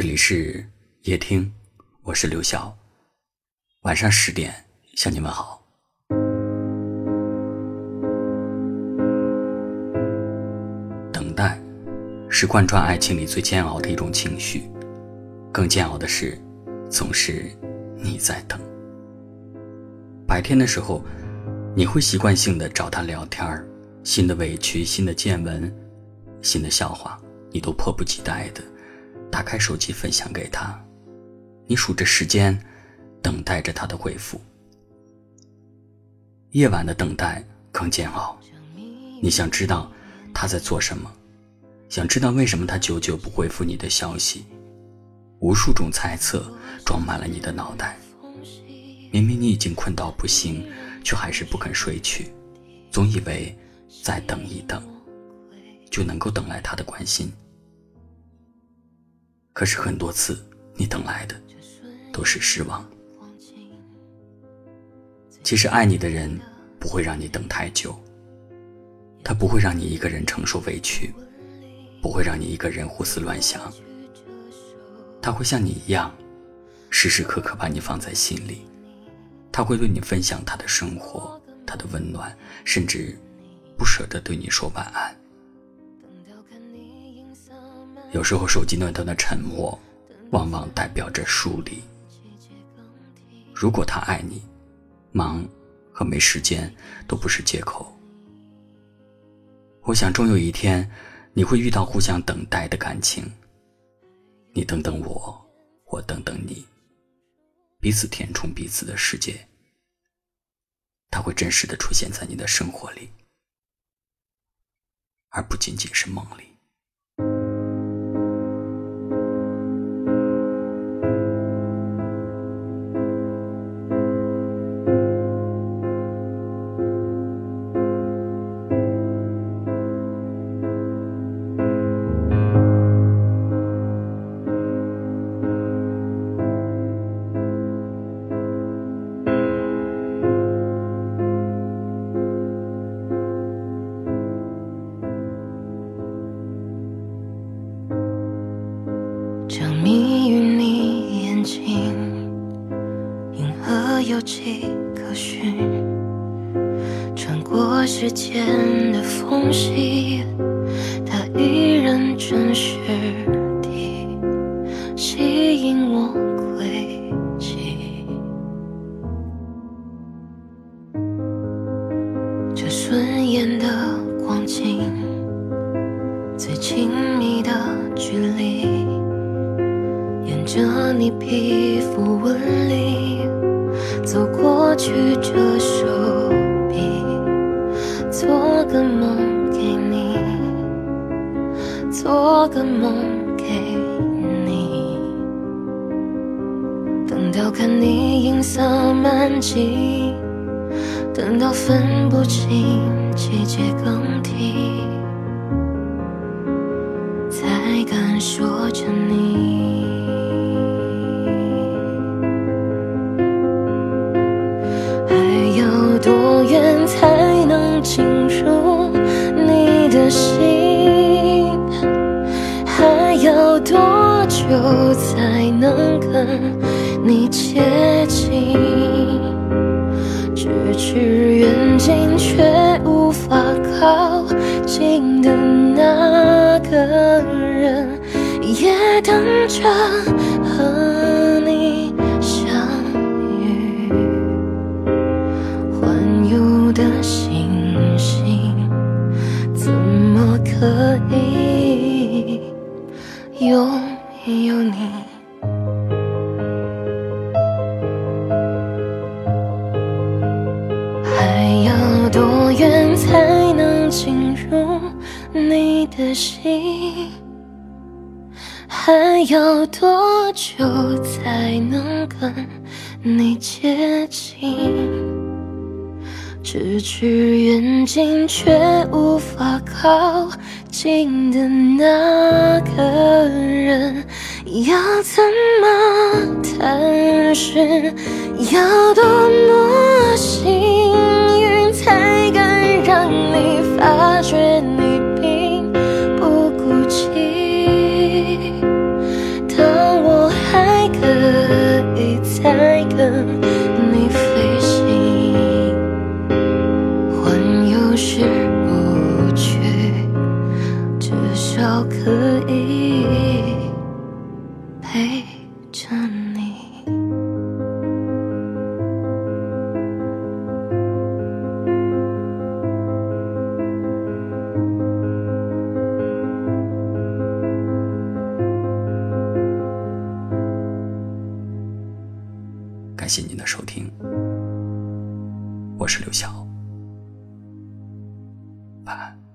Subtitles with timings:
[0.00, 0.64] 这里是
[1.02, 1.52] 夜听，
[2.04, 2.74] 我是刘晓。
[3.82, 4.50] 晚上十点
[4.96, 5.62] 向你们好。
[11.12, 11.60] 等待
[12.30, 14.70] 是贯穿爱情里最煎熬的一种情绪，
[15.52, 16.40] 更煎熬的是，
[16.88, 17.50] 总是
[17.94, 18.58] 你在等。
[20.26, 21.04] 白天的时候，
[21.76, 23.68] 你会习惯性的找他聊天儿，
[24.02, 25.70] 新的委屈、新的见闻、
[26.40, 27.20] 新的笑话，
[27.52, 28.62] 你都迫不及待的。
[29.30, 30.78] 打开手机分享给他，
[31.66, 32.58] 你数着时间，
[33.22, 34.40] 等待着他的回复。
[36.50, 38.38] 夜晚的等待更煎熬，
[39.22, 39.90] 你想知道
[40.34, 41.10] 他在做什么，
[41.88, 44.44] 想知道为什么他久久不回复你的消息，
[45.38, 46.52] 无数种猜测
[46.84, 47.96] 装满了你的脑袋。
[49.12, 50.64] 明明你已经困到不行，
[51.04, 52.32] 却还是不肯睡去，
[52.90, 53.56] 总以为
[54.02, 54.82] 再等一等，
[55.90, 57.32] 就能够等来他的关心。
[59.52, 60.38] 可是很多次，
[60.74, 61.34] 你等来的
[62.12, 62.88] 都是失望。
[65.42, 66.38] 其实爱你的人
[66.78, 67.98] 不会让你等太久，
[69.24, 71.12] 他不会让你一个人承受委屈，
[72.00, 73.60] 不会让你一个人胡思乱想。
[75.20, 76.14] 他会像你一样，
[76.88, 78.62] 时时刻刻把你放在心里，
[79.52, 83.18] 他会对你分享他的生活，他的温暖，甚至
[83.76, 85.19] 不舍得对你说晚安。
[88.12, 89.78] 有时候，手机那端的沉默，
[90.32, 91.80] 往往代表着疏离。
[93.54, 94.42] 如果他爱你，
[95.12, 95.46] 忙
[95.92, 96.74] 和没时间
[97.06, 97.96] 都不是借口。
[99.82, 100.90] 我想，终有一天，
[101.34, 103.30] 你会遇到互相等待的感情。
[104.52, 105.48] 你等等我，
[105.84, 106.66] 我等等你，
[107.78, 109.46] 彼此填充彼此的世界。
[111.10, 113.08] 他会真实的出现在你的生活里，
[115.28, 116.49] 而不仅仅是梦里。
[154.02, 155.56] 有迹可循，
[157.14, 158.46] 穿过时间
[158.92, 160.24] 的缝隙，
[161.04, 162.78] 它依然真实
[163.62, 164.18] 地
[164.96, 165.18] 吸
[165.54, 166.14] 引我
[166.56, 168.06] 轨迹。
[172.54, 173.66] 这顺眼的
[174.24, 174.80] 光景，
[176.38, 177.50] 最亲密的
[177.94, 178.62] 距离，
[180.24, 183.28] 沿着你皮肤纹理。
[184.10, 185.86] 走过去，这手
[186.68, 187.04] 臂，
[188.10, 188.28] 做
[188.64, 190.18] 个梦给你，
[191.92, 192.92] 做个梦
[193.36, 193.44] 给
[194.44, 194.98] 你。
[197.06, 198.60] 等到看你银色
[198.94, 200.12] 满际，
[201.14, 202.80] 等到分不清
[203.14, 204.82] 季节更替，
[207.30, 207.46] 才
[207.88, 209.99] 敢说着你。
[239.10, 239.68] 等着
[240.44, 242.46] 和你相
[243.40, 243.90] 遇，
[245.72, 246.70] 环游。
[246.72, 248.54] 的星星，
[249.52, 252.40] 怎么可以
[253.40, 253.68] 拥
[254.46, 254.76] 有你？
[261.02, 264.80] 还要多远才能进入
[265.32, 267.10] 你的心？
[268.90, 270.66] 还要多久
[271.04, 272.34] 才能跟
[273.04, 274.50] 你接近？
[276.42, 278.50] 咫尺远近却
[278.90, 280.28] 无法靠
[280.72, 282.82] 近的那个
[283.28, 284.04] 人，
[284.66, 285.22] 要怎
[285.62, 287.94] 么探寻？
[288.50, 290.59] 要多么幸
[315.72, 315.88] 着
[316.34, 316.70] 你。
[332.96, 333.90] 感谢您的收听。
[335.78, 336.46] 我是刘晓。
[338.84, 339.29] 晚安。